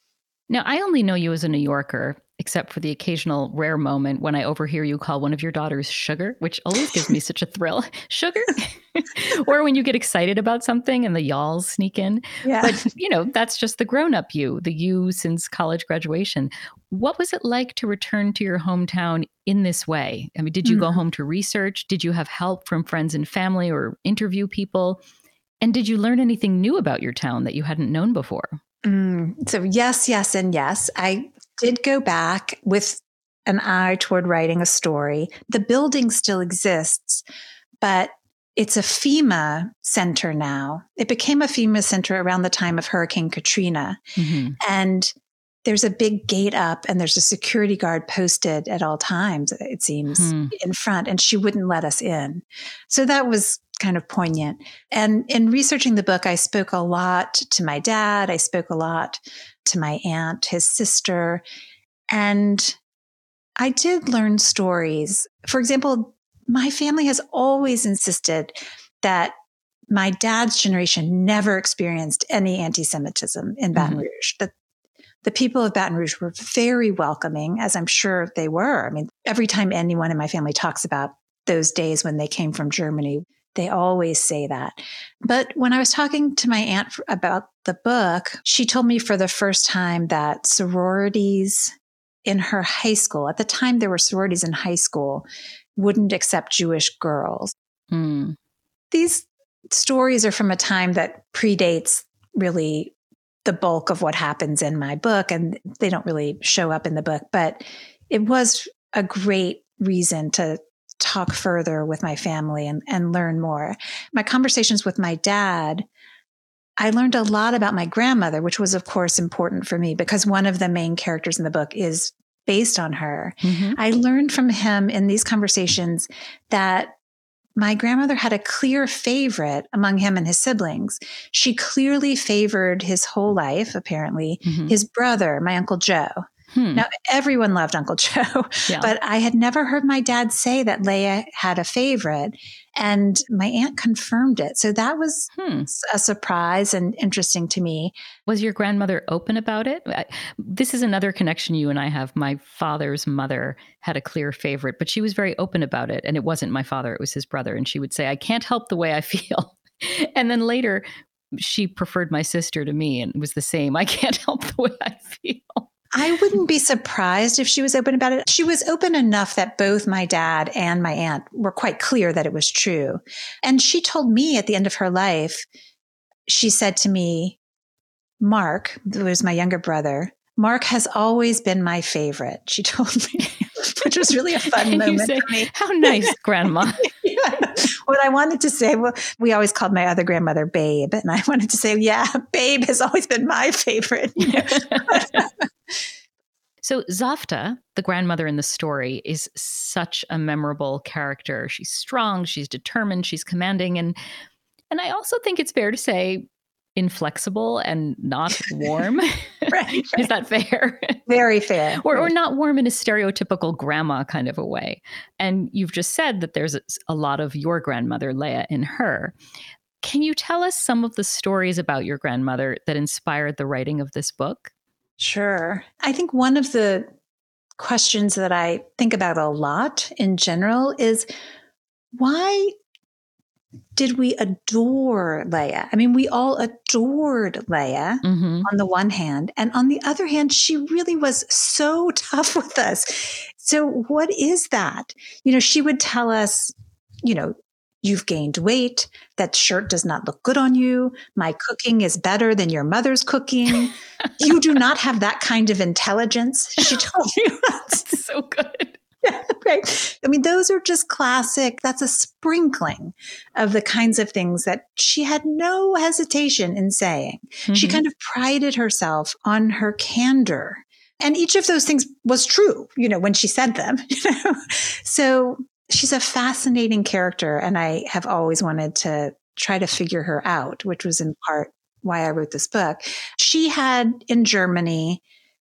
Now, 0.48 0.62
I 0.64 0.80
only 0.80 1.02
know 1.02 1.14
you 1.14 1.32
as 1.32 1.44
a 1.44 1.48
New 1.48 1.58
Yorker, 1.58 2.16
except 2.38 2.72
for 2.72 2.80
the 2.80 2.90
occasional 2.90 3.50
rare 3.54 3.78
moment 3.78 4.20
when 4.20 4.34
I 4.34 4.44
overhear 4.44 4.84
you 4.84 4.98
call 4.98 5.20
one 5.20 5.32
of 5.32 5.42
your 5.42 5.52
daughters 5.52 5.90
sugar, 5.90 6.36
which 6.40 6.60
always 6.66 6.90
gives 6.90 7.08
me 7.08 7.18
such 7.18 7.40
a 7.40 7.46
thrill. 7.46 7.82
Sugar? 8.08 8.42
or 9.46 9.62
when 9.62 9.74
you 9.74 9.82
get 9.82 9.96
excited 9.96 10.38
about 10.38 10.62
something 10.62 11.06
and 11.06 11.16
the 11.16 11.22
y'alls 11.22 11.68
sneak 11.68 11.98
in. 11.98 12.22
Yeah. 12.44 12.62
But, 12.62 12.92
you 12.94 13.08
know, 13.08 13.24
that's 13.24 13.56
just 13.56 13.78
the 13.78 13.84
grown 13.84 14.14
up 14.14 14.34
you, 14.34 14.60
the 14.60 14.72
you 14.72 15.12
since 15.12 15.48
college 15.48 15.86
graduation. 15.86 16.50
What 16.90 17.18
was 17.18 17.32
it 17.32 17.44
like 17.44 17.74
to 17.76 17.86
return 17.86 18.32
to 18.34 18.44
your 18.44 18.58
hometown 18.58 19.24
in 19.46 19.62
this 19.62 19.88
way? 19.88 20.30
I 20.38 20.42
mean, 20.42 20.52
did 20.52 20.68
you 20.68 20.76
mm. 20.76 20.80
go 20.80 20.92
home 20.92 21.10
to 21.12 21.24
research? 21.24 21.86
Did 21.88 22.04
you 22.04 22.12
have 22.12 22.28
help 22.28 22.68
from 22.68 22.84
friends 22.84 23.14
and 23.14 23.26
family 23.26 23.70
or 23.70 23.98
interview 24.04 24.46
people? 24.46 25.00
And 25.60 25.72
did 25.72 25.88
you 25.88 25.96
learn 25.96 26.20
anything 26.20 26.60
new 26.60 26.76
about 26.76 27.02
your 27.02 27.12
town 27.12 27.44
that 27.44 27.54
you 27.54 27.62
hadn't 27.62 27.90
known 27.90 28.12
before? 28.12 28.60
Mm, 28.84 29.48
so, 29.48 29.62
yes, 29.62 30.08
yes, 30.08 30.34
and 30.34 30.54
yes. 30.54 30.90
I 30.96 31.30
did 31.60 31.82
go 31.82 32.00
back 32.00 32.58
with 32.64 33.00
an 33.46 33.60
eye 33.60 33.96
toward 33.98 34.26
writing 34.26 34.60
a 34.60 34.66
story. 34.66 35.28
The 35.48 35.60
building 35.60 36.10
still 36.10 36.40
exists, 36.40 37.22
but 37.80 38.10
it's 38.56 38.76
a 38.76 38.82
FEMA 38.82 39.70
center 39.82 40.32
now. 40.32 40.82
It 40.96 41.08
became 41.08 41.42
a 41.42 41.46
FEMA 41.46 41.84
center 41.84 42.20
around 42.20 42.42
the 42.42 42.50
time 42.50 42.78
of 42.78 42.86
Hurricane 42.86 43.30
Katrina. 43.30 43.98
Mm-hmm. 44.16 44.52
And 44.68 45.12
there's 45.66 45.84
a 45.84 45.90
big 45.90 46.26
gate 46.26 46.54
up 46.54 46.86
and 46.88 46.98
there's 46.98 47.16
a 47.16 47.20
security 47.20 47.76
guard 47.76 48.08
posted 48.08 48.68
at 48.68 48.82
all 48.82 48.96
times, 48.96 49.52
it 49.52 49.82
seems, 49.82 50.30
hmm. 50.30 50.46
in 50.64 50.72
front, 50.72 51.08
and 51.08 51.20
she 51.20 51.36
wouldn't 51.36 51.66
let 51.66 51.84
us 51.84 52.00
in. 52.00 52.42
So 52.88 53.04
that 53.04 53.26
was 53.26 53.58
kind 53.80 53.96
of 53.96 54.08
poignant. 54.08 54.62
And 54.92 55.24
in 55.28 55.50
researching 55.50 55.96
the 55.96 56.04
book, 56.04 56.24
I 56.24 56.36
spoke 56.36 56.72
a 56.72 56.78
lot 56.78 57.34
to 57.34 57.64
my 57.64 57.80
dad, 57.80 58.30
I 58.30 58.36
spoke 58.36 58.70
a 58.70 58.76
lot 58.76 59.18
to 59.66 59.78
my 59.78 60.00
aunt, 60.04 60.46
his 60.46 60.68
sister, 60.68 61.42
and 62.10 62.76
I 63.58 63.70
did 63.70 64.08
learn 64.08 64.38
stories. 64.38 65.26
For 65.46 65.58
example, 65.60 66.14
my 66.46 66.70
family 66.70 67.06
has 67.06 67.20
always 67.32 67.86
insisted 67.86 68.52
that 69.02 69.32
my 69.88 70.10
dad's 70.10 70.60
generation 70.60 71.24
never 71.24 71.56
experienced 71.56 72.24
any 72.28 72.58
anti 72.58 72.84
Semitism 72.84 73.54
in 73.58 73.72
Baton 73.72 73.92
mm-hmm. 73.92 74.00
Rouge, 74.00 74.34
that 74.40 74.52
the 75.22 75.30
people 75.30 75.64
of 75.64 75.72
Baton 75.72 75.96
Rouge 75.96 76.20
were 76.20 76.32
very 76.54 76.90
welcoming, 76.90 77.58
as 77.60 77.76
I'm 77.76 77.86
sure 77.86 78.28
they 78.36 78.48
were. 78.48 78.86
I 78.86 78.90
mean, 78.90 79.08
every 79.24 79.46
time 79.46 79.72
anyone 79.72 80.10
in 80.10 80.18
my 80.18 80.28
family 80.28 80.52
talks 80.52 80.84
about 80.84 81.10
those 81.46 81.72
days 81.72 82.04
when 82.04 82.16
they 82.16 82.28
came 82.28 82.52
from 82.52 82.70
Germany, 82.70 83.24
they 83.54 83.68
always 83.68 84.20
say 84.20 84.46
that. 84.46 84.72
But 85.20 85.52
when 85.54 85.72
I 85.72 85.78
was 85.78 85.90
talking 85.90 86.36
to 86.36 86.48
my 86.48 86.58
aunt 86.58 86.94
about 87.08 87.48
the 87.66 87.78
book, 87.84 88.32
she 88.44 88.64
told 88.64 88.86
me 88.86 88.98
for 88.98 89.16
the 89.16 89.28
first 89.28 89.66
time 89.66 90.08
that 90.08 90.46
sororities 90.46 91.70
in 92.24 92.38
her 92.38 92.62
high 92.62 92.94
school, 92.94 93.28
at 93.28 93.36
the 93.36 93.44
time 93.44 93.78
there 93.78 93.90
were 93.90 93.98
sororities 93.98 94.42
in 94.42 94.52
high 94.52 94.74
school, 94.74 95.24
wouldn't 95.76 96.12
accept 96.12 96.52
Jewish 96.52 96.96
girls. 96.98 97.54
Mm. 97.92 98.34
These 98.90 99.26
stories 99.70 100.24
are 100.24 100.32
from 100.32 100.50
a 100.50 100.56
time 100.56 100.94
that 100.94 101.22
predates 101.32 102.02
really 102.34 102.94
the 103.44 103.52
bulk 103.52 103.90
of 103.90 104.02
what 104.02 104.14
happens 104.14 104.62
in 104.62 104.78
my 104.78 104.96
book, 104.96 105.30
and 105.30 105.58
they 105.78 105.88
don't 105.88 106.06
really 106.06 106.38
show 106.42 106.72
up 106.72 106.86
in 106.86 106.94
the 106.94 107.02
book, 107.02 107.22
but 107.30 107.62
it 108.10 108.22
was 108.22 108.66
a 108.92 109.02
great 109.02 109.62
reason 109.78 110.30
to 110.32 110.58
talk 110.98 111.32
further 111.32 111.84
with 111.84 112.02
my 112.02 112.16
family 112.16 112.66
and, 112.66 112.82
and 112.88 113.12
learn 113.12 113.40
more. 113.40 113.76
My 114.12 114.22
conversations 114.22 114.84
with 114.84 114.98
my 114.98 115.14
dad, 115.16 115.84
I 116.78 116.90
learned 116.90 117.14
a 117.14 117.22
lot 117.22 117.54
about 117.54 117.74
my 117.74 117.86
grandmother, 117.86 118.42
which 118.42 118.60
was, 118.60 118.74
of 118.74 118.84
course, 118.84 119.18
important 119.18 119.66
for 119.66 119.78
me 119.78 119.94
because 119.94 120.26
one 120.26 120.46
of 120.46 120.58
the 120.58 120.68
main 120.68 120.96
characters 120.96 121.38
in 121.38 121.44
the 121.44 121.50
book 121.50 121.74
is 121.74 122.12
based 122.46 122.78
on 122.78 122.92
her. 122.94 123.34
Mm-hmm. 123.40 123.74
I 123.78 123.90
learned 123.90 124.32
from 124.32 124.48
him 124.50 124.88
in 124.88 125.06
these 125.06 125.24
conversations 125.24 126.08
that 126.50 126.96
my 127.56 127.74
grandmother 127.74 128.14
had 128.14 128.34
a 128.34 128.38
clear 128.38 128.86
favorite 128.86 129.66
among 129.72 129.98
him 129.98 130.16
and 130.16 130.26
his 130.26 130.38
siblings. 130.38 131.00
She 131.32 131.54
clearly 131.54 132.14
favored 132.14 132.82
his 132.82 133.06
whole 133.06 133.34
life, 133.34 133.74
apparently, 133.74 134.38
mm-hmm. 134.44 134.68
his 134.68 134.84
brother, 134.84 135.40
my 135.40 135.56
Uncle 135.56 135.78
Joe. 135.78 136.08
Hmm. 136.56 136.74
Now, 136.74 136.86
everyone 137.10 137.52
loved 137.52 137.76
Uncle 137.76 137.96
Joe, 137.96 138.46
yeah. 138.68 138.80
but 138.80 138.98
I 139.02 139.18
had 139.18 139.34
never 139.34 139.66
heard 139.66 139.84
my 139.84 140.00
dad 140.00 140.32
say 140.32 140.62
that 140.62 140.82
Leia 140.82 141.24
had 141.34 141.58
a 141.58 141.64
favorite. 141.64 142.32
And 142.78 143.18
my 143.30 143.46
aunt 143.46 143.76
confirmed 143.78 144.40
it. 144.40 144.58
So 144.58 144.72
that 144.72 144.98
was 144.98 145.28
hmm. 145.38 145.62
a 145.92 145.98
surprise 145.98 146.74
and 146.74 146.94
interesting 146.98 147.46
to 147.48 147.60
me. 147.60 147.92
Was 148.26 148.42
your 148.42 148.52
grandmother 148.52 149.02
open 149.08 149.36
about 149.36 149.66
it? 149.66 149.82
This 150.38 150.74
is 150.74 150.82
another 150.82 151.12
connection 151.12 151.54
you 151.54 151.70
and 151.70 151.78
I 151.78 151.88
have. 151.88 152.14
My 152.16 152.38
father's 152.42 153.06
mother 153.06 153.56
had 153.80 153.96
a 153.96 154.02
clear 154.02 154.32
favorite, 154.32 154.78
but 154.78 154.90
she 154.90 155.00
was 155.00 155.12
very 155.12 155.36
open 155.38 155.62
about 155.62 155.90
it. 155.90 156.04
And 156.04 156.16
it 156.16 156.24
wasn't 156.24 156.52
my 156.52 156.62
father, 156.62 156.94
it 156.94 157.00
was 157.00 157.12
his 157.12 157.26
brother. 157.26 157.54
And 157.54 157.68
she 157.68 157.78
would 157.78 157.92
say, 157.92 158.08
I 158.08 158.16
can't 158.16 158.44
help 158.44 158.68
the 158.68 158.76
way 158.76 158.94
I 158.94 159.00
feel. 159.02 159.56
and 160.14 160.30
then 160.30 160.40
later, 160.40 160.84
she 161.38 161.66
preferred 161.66 162.10
my 162.10 162.22
sister 162.22 162.64
to 162.64 162.72
me 162.72 163.00
and 163.00 163.14
it 163.14 163.18
was 163.18 163.32
the 163.32 163.42
same. 163.42 163.76
I 163.76 163.84
can't 163.84 164.16
help 164.16 164.44
the 164.44 164.62
way 164.62 164.76
I 164.82 164.96
feel. 164.98 165.72
I 165.98 166.12
wouldn't 166.20 166.46
be 166.46 166.58
surprised 166.58 167.38
if 167.38 167.48
she 167.48 167.62
was 167.62 167.74
open 167.74 167.94
about 167.94 168.12
it. 168.12 168.28
She 168.28 168.44
was 168.44 168.62
open 168.68 168.94
enough 168.94 169.34
that 169.36 169.56
both 169.56 169.86
my 169.86 170.04
dad 170.04 170.50
and 170.54 170.82
my 170.82 170.92
aunt 170.92 171.24
were 171.32 171.50
quite 171.50 171.78
clear 171.78 172.12
that 172.12 172.26
it 172.26 172.34
was 172.34 172.50
true. 172.50 173.00
And 173.42 173.62
she 173.62 173.80
told 173.80 174.12
me 174.12 174.36
at 174.36 174.46
the 174.46 174.54
end 174.54 174.66
of 174.66 174.74
her 174.74 174.90
life, 174.90 175.46
she 176.28 176.50
said 176.50 176.76
to 176.78 176.90
me, 176.90 177.40
Mark, 178.20 178.78
who 178.92 179.06
was 179.06 179.22
my 179.22 179.32
younger 179.32 179.58
brother, 179.58 180.12
Mark 180.36 180.64
has 180.64 180.86
always 180.94 181.40
been 181.40 181.62
my 181.62 181.80
favorite. 181.80 182.42
She 182.46 182.62
told 182.62 182.94
me, 183.14 183.26
which 183.82 183.96
was 183.96 184.14
really 184.14 184.34
a 184.34 184.38
fun 184.38 184.76
moment 184.76 185.00
say. 185.00 185.50
How 185.54 185.68
nice, 185.68 186.12
Grandma. 186.22 186.72
What 187.86 188.04
I 188.04 188.08
wanted 188.08 188.40
to 188.42 188.50
say, 188.50 188.76
well, 188.76 188.92
we 189.18 189.32
always 189.32 189.52
called 189.52 189.72
my 189.72 189.86
other 189.86 190.04
grandmother 190.04 190.46
Babe, 190.46 190.92
and 190.92 191.10
I 191.10 191.22
wanted 191.28 191.50
to 191.50 191.56
say, 191.56 191.76
yeah, 191.78 192.06
Babe 192.32 192.64
has 192.64 192.80
always 192.80 193.06
been 193.06 193.26
my 193.26 193.50
favorite. 193.50 194.12
So 196.66 196.82
Safta, 196.90 197.56
the 197.76 197.82
grandmother 197.82 198.26
in 198.26 198.34
the 198.34 198.42
story, 198.42 199.00
is 199.04 199.30
such 199.36 200.04
a 200.10 200.18
memorable 200.18 200.80
character. 200.80 201.48
She's 201.48 201.70
strong, 201.70 202.24
she's 202.24 202.48
determined, 202.48 203.06
she's 203.06 203.22
commanding, 203.22 203.78
and 203.78 203.96
and 204.72 204.80
I 204.80 204.90
also 204.90 205.16
think 205.22 205.38
it's 205.38 205.52
fair 205.52 205.70
to 205.70 205.76
say 205.76 206.26
inflexible 206.76 207.58
and 207.58 207.96
not 207.98 208.38
warm. 208.52 208.98
right, 209.00 209.50
right. 209.50 209.84
Is 209.98 210.08
that 210.08 210.28
fair? 210.28 210.78
Very 211.08 211.40
fair. 211.40 211.80
or, 211.84 211.96
or 211.96 212.10
not 212.10 212.36
warm 212.36 212.58
in 212.58 212.66
a 212.66 212.70
stereotypical 212.70 213.56
grandma 213.56 214.04
kind 214.04 214.28
of 214.28 214.38
a 214.38 214.44
way. 214.44 214.82
And 215.18 215.48
you've 215.52 215.72
just 215.72 215.94
said 215.94 216.20
that 216.20 216.34
there's 216.34 216.54
a, 216.54 216.60
a 216.88 216.94
lot 216.94 217.18
of 217.18 217.34
your 217.34 217.60
grandmother, 217.60 218.12
Leia, 218.12 218.46
in 218.50 218.62
her. 218.62 219.14
Can 219.82 220.02
you 220.02 220.14
tell 220.14 220.42
us 220.42 220.54
some 220.54 220.84
of 220.84 220.94
the 220.96 221.04
stories 221.04 221.58
about 221.58 221.84
your 221.84 221.98
grandmother 221.98 222.56
that 222.66 222.76
inspired 222.76 223.36
the 223.36 223.46
writing 223.46 223.80
of 223.80 223.92
this 223.92 224.12
book? 224.12 224.50
Sure. 224.98 225.64
I 225.80 225.92
think 225.92 226.12
one 226.12 226.36
of 226.36 226.52
the 226.52 226.86
questions 227.58 228.14
that 228.16 228.32
I 228.32 228.64
think 228.76 228.92
about 228.92 229.16
a 229.16 229.28
lot 229.28 229.90
in 229.96 230.16
general 230.16 230.74
is 230.78 231.06
why 231.92 232.50
did 233.76 233.98
we 233.98 234.14
adore 234.14 235.24
Leia? 235.28 235.68
I 235.70 235.76
mean, 235.76 235.92
we 235.92 236.08
all 236.08 236.36
adored 236.36 237.34
Leia 237.48 238.00
mm-hmm. 238.00 238.40
on 238.50 238.56
the 238.56 238.66
one 238.66 238.90
hand. 238.90 239.30
And 239.36 239.52
on 239.52 239.68
the 239.68 239.80
other 239.84 240.06
hand, 240.06 240.32
she 240.32 240.56
really 240.56 240.96
was 240.96 241.24
so 241.32 241.90
tough 241.94 242.34
with 242.34 242.58
us. 242.58 242.84
So, 243.36 243.84
what 243.86 244.10
is 244.10 244.48
that? 244.48 244.94
You 245.22 245.32
know, 245.32 245.40
she 245.40 245.62
would 245.62 245.78
tell 245.78 246.10
us, 246.10 246.50
you 247.04 247.14
know, 247.14 247.34
You've 247.86 248.06
gained 248.06 248.38
weight. 248.38 248.88
That 249.16 249.36
shirt 249.36 249.70
does 249.70 249.84
not 249.84 250.08
look 250.08 250.20
good 250.24 250.36
on 250.36 250.56
you. 250.56 250.92
My 251.14 251.32
cooking 251.32 251.82
is 251.82 251.96
better 251.96 252.34
than 252.34 252.50
your 252.50 252.64
mother's 252.64 253.04
cooking. 253.04 253.70
you 254.20 254.40
do 254.40 254.54
not 254.54 254.78
have 254.78 254.98
that 255.00 255.20
kind 255.20 255.50
of 255.50 255.60
intelligence. 255.60 256.52
She 256.58 256.76
told 256.76 257.08
you. 257.16 257.38
That's 257.48 258.04
so 258.04 258.22
good. 258.22 258.75
Yeah, 259.10 259.22
right. 259.46 259.98
I 260.04 260.08
mean, 260.08 260.22
those 260.22 260.50
are 260.50 260.60
just 260.60 260.88
classic. 260.88 261.60
That's 261.62 261.82
a 261.82 261.86
sprinkling 261.86 262.92
of 263.36 263.52
the 263.52 263.62
kinds 263.62 263.98
of 263.98 264.10
things 264.10 264.44
that 264.44 264.64
she 264.74 265.04
had 265.04 265.24
no 265.24 265.76
hesitation 265.76 266.56
in 266.56 266.72
saying. 266.72 267.20
Mm-hmm. 267.30 267.54
She 267.54 267.68
kind 267.68 267.86
of 267.86 267.94
prided 268.00 268.56
herself 268.56 269.14
on 269.24 269.50
her 269.50 269.72
candor. 269.74 270.56
And 270.98 271.16
each 271.16 271.36
of 271.36 271.46
those 271.46 271.64
things 271.64 271.86
was 272.04 272.26
true, 272.26 272.66
you 272.76 272.88
know, 272.88 272.98
when 272.98 273.14
she 273.14 273.28
said 273.28 273.54
them. 273.54 273.76
You 273.88 274.10
know? 274.10 274.34
So 274.82 275.36
she's 275.70 275.92
a 275.92 276.00
fascinating 276.00 276.84
character, 276.84 277.38
and 277.38 277.58
I 277.58 277.84
have 277.88 278.06
always 278.06 278.42
wanted 278.42 278.74
to 278.76 279.14
try 279.36 279.58
to 279.58 279.66
figure 279.66 280.02
her 280.02 280.26
out, 280.26 280.64
which 280.64 280.84
was 280.84 281.00
in 281.00 281.14
part 281.26 281.52
why 281.82 282.06
I 282.06 282.10
wrote 282.10 282.30
this 282.32 282.48
book. 282.48 282.80
She 283.18 283.48
had 283.48 283.92
in 284.08 284.24
Germany 284.24 285.02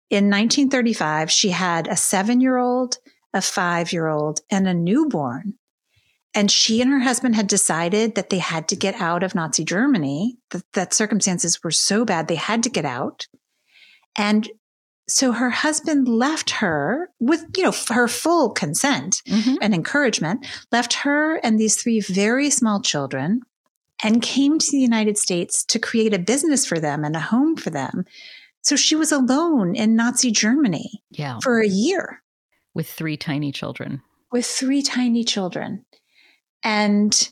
in 0.09 0.25
1935, 0.25 1.31
she 1.31 1.49
had 1.49 1.87
a 1.87 1.95
seven 1.95 2.41
year 2.41 2.57
old, 2.57 2.97
a 3.33 3.41
five 3.41 3.91
year 3.93 4.07
old, 4.07 4.41
and 4.49 4.67
a 4.67 4.73
newborn. 4.73 5.55
And 6.35 6.51
she 6.51 6.81
and 6.81 6.91
her 6.91 6.99
husband 6.99 7.35
had 7.35 7.47
decided 7.47 8.15
that 8.15 8.29
they 8.29 8.37
had 8.37 8.67
to 8.69 8.75
get 8.75 8.95
out 8.95 9.23
of 9.23 9.33
Nazi 9.33 9.63
Germany, 9.63 10.37
that, 10.51 10.63
that 10.73 10.93
circumstances 10.93 11.63
were 11.63 11.71
so 11.71 12.05
bad 12.05 12.27
they 12.27 12.35
had 12.35 12.61
to 12.63 12.69
get 12.69 12.85
out. 12.85 13.27
And 14.15 14.47
so 15.07 15.31
her 15.31 15.49
husband 15.49 16.07
left 16.07 16.51
her 16.51 17.09
with, 17.19 17.43
you 17.57 17.63
know, 17.63 17.73
her 17.89 18.07
full 18.07 18.51
consent 18.51 19.23
mm-hmm. 19.27 19.55
and 19.59 19.73
encouragement, 19.73 20.45
left 20.71 20.93
her 20.93 21.37
and 21.37 21.59
these 21.59 21.81
three 21.81 21.99
very 21.99 22.51
small 22.51 22.79
children 22.79 23.41
and 24.03 24.21
came 24.21 24.59
to 24.59 24.71
the 24.71 24.79
United 24.79 25.17
States 25.17 25.63
to 25.65 25.79
create 25.79 26.13
a 26.13 26.19
business 26.19 26.65
for 26.65 26.79
them 26.79 27.03
and 27.03 27.15
a 27.15 27.19
home 27.19 27.55
for 27.55 27.71
them. 27.71 28.05
So 28.61 28.75
she 28.75 28.95
was 28.95 29.11
alone 29.11 29.75
in 29.75 29.95
Nazi 29.95 30.31
Germany 30.31 31.01
yeah. 31.09 31.39
for 31.41 31.59
a 31.59 31.67
year. 31.67 32.21
With 32.73 32.89
three 32.89 33.17
tiny 33.17 33.51
children. 33.51 34.01
With 34.31 34.45
three 34.45 34.81
tiny 34.81 35.23
children. 35.23 35.85
And 36.63 37.29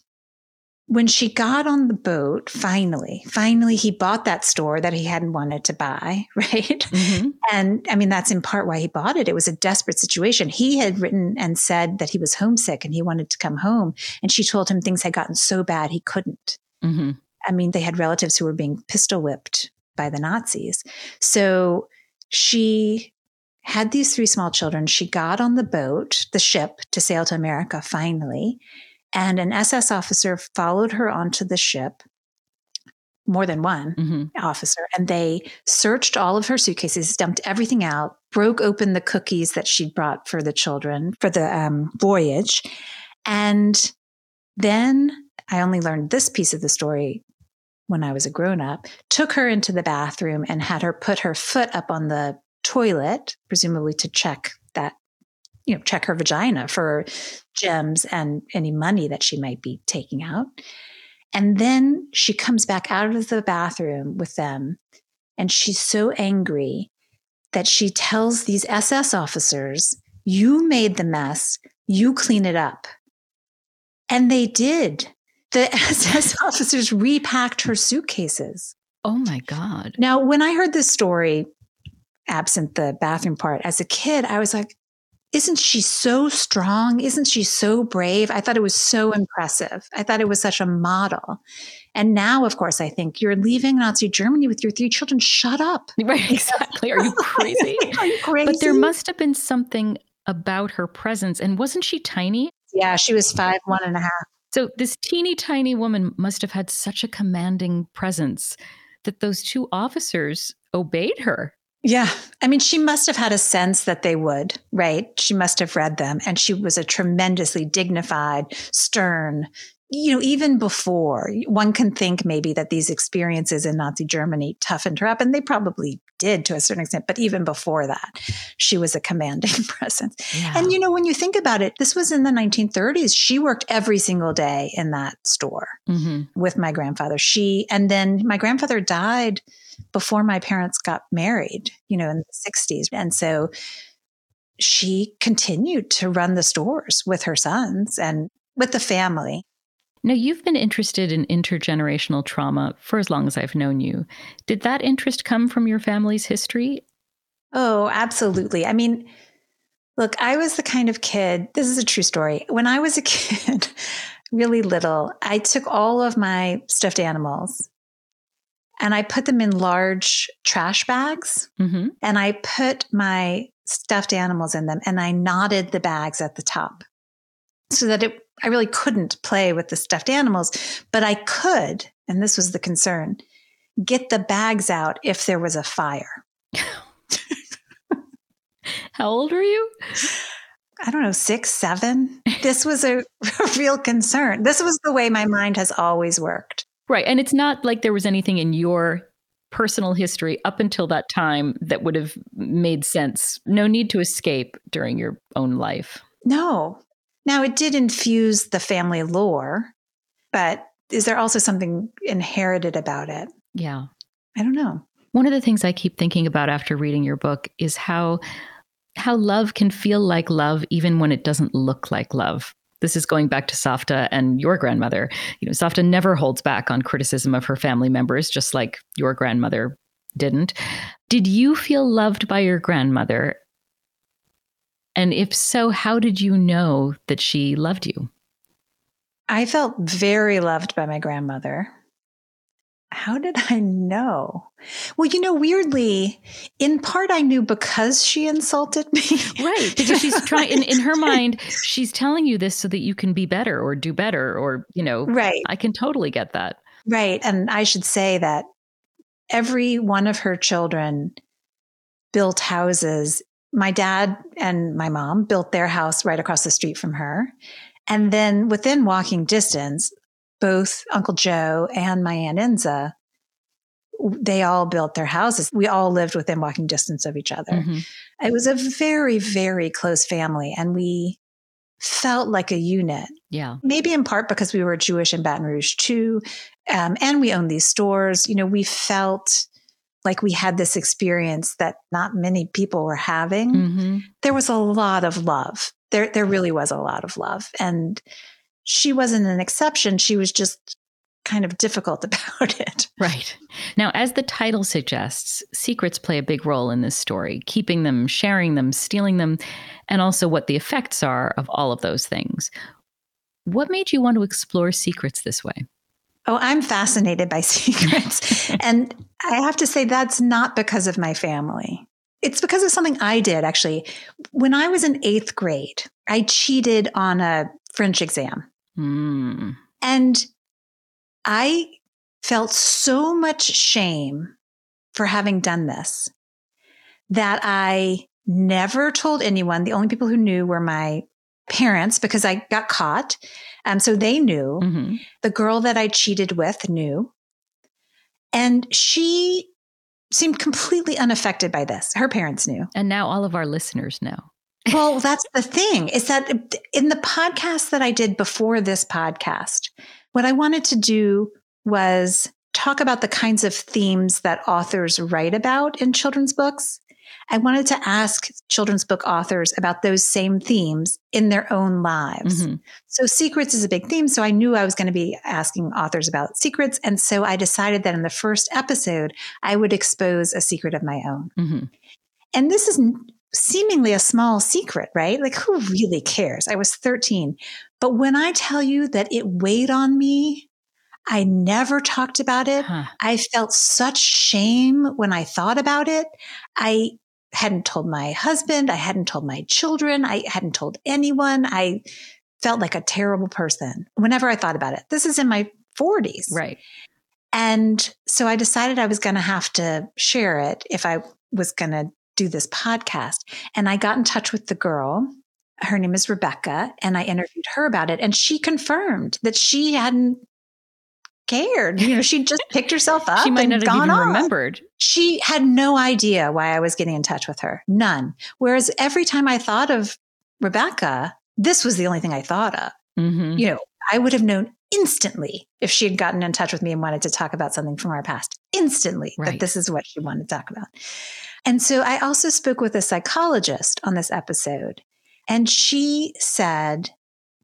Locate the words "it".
9.17-9.27, 9.27-9.36, 72.45-72.55, 88.55-88.62, 90.22-90.29, 131.62-131.75, 178.03-178.22, 207.44-207.58, 213.10-213.27, 221.12-221.24, 278.21-278.32, 302.60-302.88, 389.12-389.28, 392.47-392.65, 395.88-396.08, 404.73-404.84, 410.39-410.63, 417.89-417.99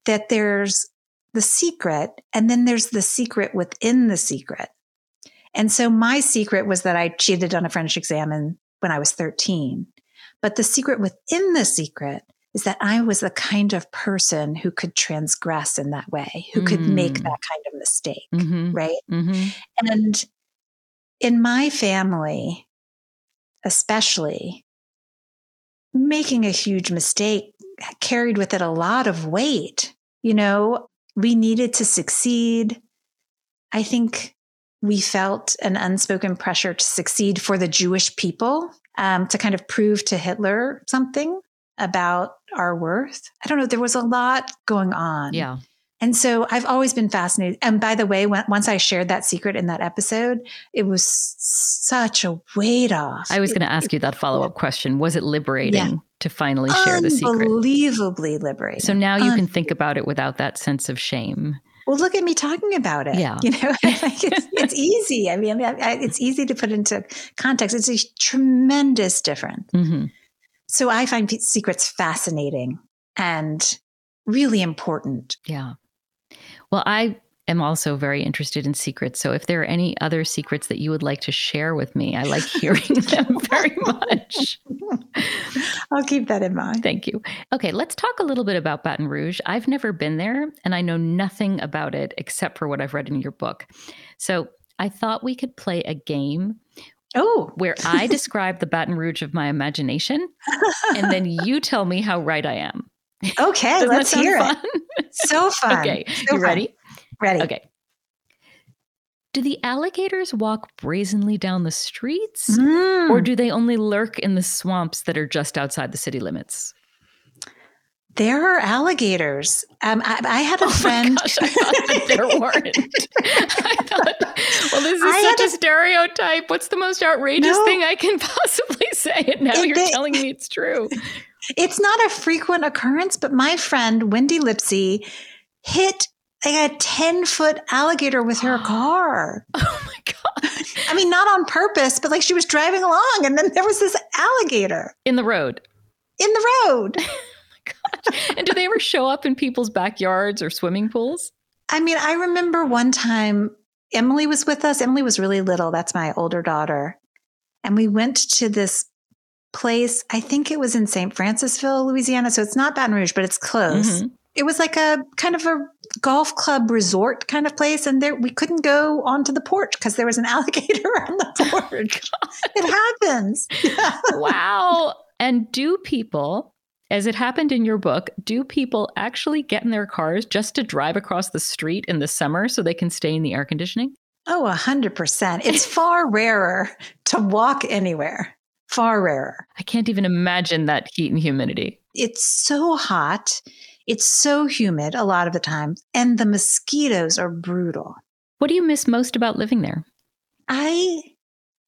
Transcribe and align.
that 0.05 0.27
there's 0.27 0.85
the 1.33 1.41
secret, 1.41 2.11
and 2.33 2.49
then 2.49 2.65
there's 2.65 2.87
the 2.89 3.01
secret 3.01 3.55
within 3.55 4.09
the 4.09 4.17
secret. 4.17 4.67
And 5.53 5.71
so 5.71 5.89
my 5.89 6.19
secret 6.19 6.67
was 6.67 6.81
that 6.81 6.97
I 6.97 7.09
cheated 7.09 7.55
on 7.55 7.65
a 7.65 7.69
French 7.69 7.95
exam 7.95 8.33
in, 8.33 8.57
when 8.81 8.91
I 8.91 8.99
was 8.99 9.13
13. 9.13 9.87
But 10.41 10.57
the 10.57 10.63
secret 10.63 10.99
within 10.99 11.53
the 11.53 11.63
secret 11.63 12.23
is 12.53 12.63
that 12.65 12.77
I 12.81 12.99
was 13.01 13.21
the 13.21 13.29
kind 13.29 13.71
of 13.71 13.89
person 13.93 14.53
who 14.53 14.69
could 14.69 14.95
transgress 14.95 15.79
in 15.79 15.91
that 15.91 16.11
way, 16.11 16.47
who 16.53 16.61
could 16.61 16.81
make 16.81 17.13
Mm. 17.13 17.23
that 17.23 17.39
kind 17.49 17.63
of 17.67 17.79
mistake, 17.79 18.27
hmm 18.33 18.71
right? 18.73 18.95
hmm 19.09 19.47
And 19.79 20.25
in 21.21 21.41
my 21.41 21.69
family, 21.69 22.67
especially, 23.63 24.65
making 25.93 26.45
a 26.45 26.51
huge 26.51 26.91
mistake 26.91 27.53
carried 27.99 28.37
with 28.37 28.53
it 28.53 28.61
a 28.61 28.69
lot 28.69 29.07
of 29.07 29.25
weight. 29.25 29.95
You 30.21 30.33
know, 30.33 30.87
we 31.15 31.35
needed 31.35 31.73
to 31.73 31.85
succeed. 31.85 32.81
I 33.71 33.83
think 33.83 34.35
we 34.81 34.99
felt 34.99 35.55
an 35.61 35.77
unspoken 35.77 36.35
pressure 36.35 36.73
to 36.73 36.85
succeed 36.85 37.41
for 37.41 37.57
the 37.57 37.67
Jewish 37.67 38.15
people, 38.15 38.69
um, 38.97 39.27
to 39.27 39.37
kind 39.37 39.55
of 39.55 39.67
prove 39.67 40.03
to 40.05 40.17
Hitler 40.17 40.83
something 40.87 41.39
about 41.77 42.33
our 42.55 42.75
worth. 42.75 43.21
I 43.43 43.47
don't 43.47 43.57
know. 43.57 43.65
There 43.65 43.79
was 43.79 43.95
a 43.95 44.01
lot 44.01 44.51
going 44.65 44.93
on. 44.93 45.33
Yeah. 45.33 45.57
And 46.03 46.13
so 46.17 46.45
I've 46.51 46.65
always 46.65 46.93
been 46.93 47.07
fascinated. 47.07 47.57
And 47.61 47.79
by 47.79 47.95
the 47.95 48.05
way, 48.05 48.25
when, 48.25 48.43
once 48.49 48.67
I 48.67 48.75
shared 48.75 49.07
that 49.07 49.23
secret 49.23 49.55
in 49.55 49.67
that 49.67 49.79
episode, 49.79 50.39
it 50.73 50.83
was 50.83 51.05
such 51.39 52.25
a 52.25 52.41
weight 52.57 52.91
off. 52.91 53.27
I 53.31 53.39
was 53.39 53.53
going 53.53 53.61
to 53.61 53.71
ask 53.71 53.93
you 53.93 53.99
that 53.99 54.13
follow 54.13 54.43
up 54.43 54.53
question. 54.55 54.99
Was 54.99 55.15
it 55.15 55.23
liberating 55.23 55.73
Yeah. 55.75 55.91
to 56.19 56.29
finally 56.29 56.71
share 56.83 56.99
the 56.99 57.09
secret? 57.09 57.47
Unbelievably 57.47 58.39
liberating. 58.39 58.81
So 58.81 58.91
now 58.93 59.15
you 59.15 59.33
can 59.33 59.47
think 59.47 59.71
about 59.71 59.95
it 59.97 60.05
without 60.05 60.37
that 60.39 60.57
sense 60.57 60.89
of 60.89 60.99
shame. 60.99 61.55
well, 61.87 61.95
look 61.97 62.15
at 62.15 62.23
me 62.25 62.33
talking 62.33 62.75
about 62.75 63.07
it. 63.07 63.15
Yeah. 63.15 63.37
You 63.41 63.51
know, 63.51 63.57
like 63.83 64.23
it's, 64.25 64.47
it's 64.51 64.73
easy. 64.73 65.29
I 65.29 65.37
mean, 65.37 65.61
I, 65.63 65.71
I, 65.71 65.91
it's 66.01 66.19
easy 66.19 66.45
to 66.47 66.53
put 66.53 66.73
into 66.73 67.05
context. 67.37 67.73
It's 67.77 67.89
a 67.89 67.97
tremendous 68.19 69.21
difference. 69.21 69.69
hmm 69.71 70.05
So 70.67 70.89
I 70.89 71.05
find 71.05 71.31
secrets 71.41 71.87
fascinating 71.87 72.79
and 73.15 73.79
really 74.25 74.61
important. 74.61 75.37
Yeah. 75.45 75.73
Well, 76.73 76.81
I 76.87 77.17
am 77.47 77.61
also 77.61 77.95
very 77.95 78.23
interested 78.23 78.65
in 78.65 78.73
secrets. 78.73 79.19
So 79.19 79.31
if 79.31 79.45
there 79.45 79.61
are 79.61 79.65
any 79.65 79.95
other 80.01 80.23
secrets 80.23 80.65
that 80.67 80.79
you 80.79 80.89
would 80.89 81.03
like 81.03 81.21
to 81.21 81.31
share 81.31 81.75
with 81.75 81.95
me, 81.95 82.15
I 82.15 82.23
like 82.23 82.41
hearing 82.45 82.81
them 83.11 83.37
very 83.41 83.77
much. 83.81 84.59
I'll 85.91 86.03
keep 86.03 86.29
that 86.29 86.41
in 86.41 86.55
mind. 86.55 86.81
Thank 86.81 87.05
you. 87.05 87.21
Okay, 87.51 87.71
let's 87.71 87.93
talk 87.93 88.17
a 88.17 88.23
little 88.23 88.43
bit 88.43 88.55
about 88.55 88.83
Baton 88.83 89.07
Rouge. 89.07 89.39
I've 89.45 89.67
never 89.67 89.93
been 89.93 90.17
there 90.17 90.51
and 90.65 90.73
I 90.73 90.81
know 90.81 90.97
nothing 90.97 91.61
about 91.61 91.93
it 91.93 92.15
except 92.17 92.57
for 92.57 92.67
what 92.67 92.81
I've 92.81 92.95
read 92.95 93.07
in 93.07 93.21
your 93.21 93.33
book. 93.33 93.67
So 94.17 94.47
I 94.79 94.89
thought 94.89 95.23
we 95.23 95.35
could 95.35 95.55
play 95.55 95.81
a 95.83 95.93
game 95.93 96.55
Oh, 97.15 97.51
where 97.53 97.75
I 97.85 98.07
describe 98.17 98.61
the 98.61 98.65
Baton 98.65 98.95
Rouge 98.95 99.21
of 99.21 99.31
my 99.31 99.45
imagination 99.45 100.27
and 100.95 101.11
then 101.11 101.25
you 101.27 101.59
tell 101.59 101.85
me 101.85 102.01
how 102.01 102.19
right 102.19 102.47
I 102.47 102.53
am. 102.55 102.89
okay. 103.39 103.85
Let's 103.85 104.11
hear 104.11 104.39
fun? 104.39 104.57
it. 104.63 104.81
So 105.25 105.49
fun. 105.61 105.79
Okay, 105.79 106.05
So 106.07 106.35
you 106.35 106.39
fun. 106.39 106.39
ready? 106.41 106.75
Ready. 107.21 107.41
Okay. 107.43 107.69
Do 109.33 109.41
the 109.41 109.57
alligators 109.63 110.33
walk 110.33 110.69
brazenly 110.77 111.37
down 111.39 111.63
the 111.63 111.71
streets? 111.71 112.55
Mm. 112.55 113.09
Or 113.09 113.19
do 113.19 113.35
they 113.35 113.49
only 113.49 113.77
lurk 113.77 114.19
in 114.19 114.35
the 114.35 114.43
swamps 114.43 115.03
that 115.03 115.17
are 115.17 115.25
just 115.27 115.57
outside 115.57 115.91
the 115.91 115.97
city 115.97 116.19
limits? 116.19 116.73
There 118.15 118.55
are 118.55 118.59
alligators. 118.59 119.65
Um, 119.81 120.01
I, 120.05 120.19
I 120.23 120.41
had 120.41 120.61
a 120.61 120.65
Oh 120.65 120.67
my 120.67 120.73
friend. 120.73 121.17
gosh, 121.17 121.37
I 121.41 121.47
thought 121.47 122.07
there 122.07 122.27
weren't. 122.39 122.77
I 123.23 123.75
thought, 123.85 124.21
well, 124.71 124.81
this 124.81 125.01
is 125.01 125.03
I 125.03 125.35
such 125.35 125.47
a 125.47 125.49
stereotype. 125.49 126.49
What's 126.49 126.67
the 126.67 126.77
most 126.77 127.01
outrageous 127.01 127.57
No. 127.57 127.65
thing 127.65 127.81
I 127.83 127.95
can 127.95 128.19
possibly 128.19 128.85
say? 128.93 129.33
And 129.33 129.41
now 129.41 129.53
It- 129.55 129.67
you're 129.67 129.75
they- 129.75 129.89
telling 129.89 130.11
me 130.13 130.29
it's 130.29 130.47
true. 130.47 130.89
it's 131.57 131.79
not 131.79 132.05
a 132.05 132.09
frequent 132.09 132.63
occurrence, 132.65 133.17
but 133.17 133.33
my 133.33 133.57
friend 133.57 134.11
Wendy 134.13 134.39
Lipsy 134.39 135.07
hit 135.63 136.07
like 136.45 136.71
a 136.71 136.75
10 136.77 137.25
foot 137.25 137.61
alligator 137.71 138.21
with 138.21 138.41
her 138.41 138.57
car. 138.63 139.45
Oh 139.55 139.81
my 139.87 139.95
God. 140.05 140.51
I 140.89 140.93
mean, 140.93 141.09
not 141.09 141.27
on 141.29 141.45
purpose, 141.45 141.99
but 141.99 142.11
like 142.11 142.21
she 142.21 142.33
was 142.35 142.45
driving 142.45 142.83
along 142.83 143.21
and 143.23 143.37
then 143.37 143.51
there 143.55 143.63
was 143.63 143.79
this 143.79 143.95
alligator 144.15 144.93
In 145.05 145.15
the 145.15 145.23
road. 145.23 145.61
in 146.19 146.31
the 146.31 146.47
road. 146.67 146.97
And 148.37 148.45
do 148.45 148.53
they 148.53 148.65
ever 148.65 148.79
show 148.79 149.07
up 149.07 149.25
in 149.25 149.35
people's 149.35 149.69
backyards 149.69 150.41
or 150.41 150.49
swimming 150.49 150.89
pools? 150.89 151.31
I 151.69 151.79
mean, 151.79 151.97
I 151.97 152.13
remember 152.13 152.65
one 152.65 152.91
time 152.91 153.51
Emily 153.93 154.27
was 154.27 154.45
with 154.45 154.65
us. 154.65 154.81
Emily 154.81 155.01
was 155.03 155.19
really 155.19 155.41
little. 155.41 155.71
That's 155.71 155.93
my 155.93 156.13
older 156.13 156.41
daughter. 156.41 156.99
And 157.63 157.75
we 157.75 157.87
went 157.87 158.17
to 158.33 158.49
this 158.49 158.85
place. 159.53 160.03
I 160.11 160.19
think 160.19 160.51
it 160.51 160.59
was 160.59 160.75
in 160.75 160.87
St. 160.87 161.13
Francisville, 161.15 161.85
Louisiana. 161.85 162.31
So 162.31 162.41
it's 162.41 162.55
not 162.55 162.75
Baton 162.75 162.95
Rouge, 162.95 163.13
but 163.13 163.23
it's 163.23 163.37
close. 163.37 164.01
Mhm. 164.01 164.11
It 164.35 164.43
was 164.43 164.57
like 164.57 164.75
a 164.77 164.97
kind 165.15 165.35
of 165.35 165.45
a 165.45 165.59
golf 166.01 166.33
club 166.35 166.71
resort 166.71 167.27
kind 167.27 167.45
of 167.45 167.55
place. 167.55 167.85
And 167.85 168.01
there 168.01 168.15
we 168.15 168.31
couldn't 168.31 168.63
go 168.63 169.03
onto 169.05 169.31
the 169.31 169.41
porch 169.41 169.73
because 169.77 169.95
there 169.95 170.07
was 170.07 170.17
an 170.17 170.25
alligator 170.27 170.89
on 170.89 171.17
the 171.17 171.59
porch. 171.69 172.01
it 172.55 172.99
happens. 173.01 173.47
Wow. 174.13 174.95
And 175.19 175.51
do 175.51 175.77
people, 175.77 176.52
as 176.93 177.07
it 177.07 177.15
happened 177.15 177.51
in 177.51 177.65
your 177.65 177.79
book, 177.79 178.11
do 178.23 178.43
people 178.43 178.87
actually 178.95 179.41
get 179.41 179.63
in 179.63 179.71
their 179.71 179.87
cars 179.87 180.27
just 180.27 180.53
to 180.53 180.61
drive 180.61 180.95
across 180.95 181.31
the 181.31 181.39
street 181.39 181.83
in 181.87 181.97
the 181.97 182.07
summer 182.07 182.47
so 182.47 182.61
they 182.61 182.75
can 182.75 182.91
stay 182.91 183.15
in 183.15 183.23
the 183.23 183.33
air 183.33 183.45
conditioning? 183.45 183.95
Oh, 184.27 184.45
a 184.45 184.51
hundred 184.53 184.93
percent. 184.93 185.43
It's 185.43 185.65
far 185.65 186.07
rarer 186.07 186.69
to 187.05 187.17
walk 187.17 187.65
anywhere. 187.67 188.37
Far 188.67 189.01
rarer. 189.01 189.47
I 189.57 189.63
can't 189.63 189.89
even 189.89 190.05
imagine 190.05 190.65
that 190.65 190.87
heat 190.93 191.11
and 191.11 191.19
humidity. 191.19 191.79
it's 191.95 192.23
so 192.23 192.75
hot. 192.75 193.41
It's 193.87 194.05
so 194.05 194.45
humid 194.45 194.93
a 194.93 195.03
lot 195.03 195.25
of 195.25 195.33
the 195.33 195.39
time. 195.39 195.73
And 195.95 196.19
the 196.19 196.27
mosquitoes 196.27 197.17
are 197.17 197.31
brutal. 197.31 197.95
What 198.37 198.49
do 198.49 198.53
you 198.53 198.61
miss 198.61 198.87
most 198.87 199.15
about 199.15 199.39
living 199.39 199.61
there? 199.61 199.83
I 200.47 201.01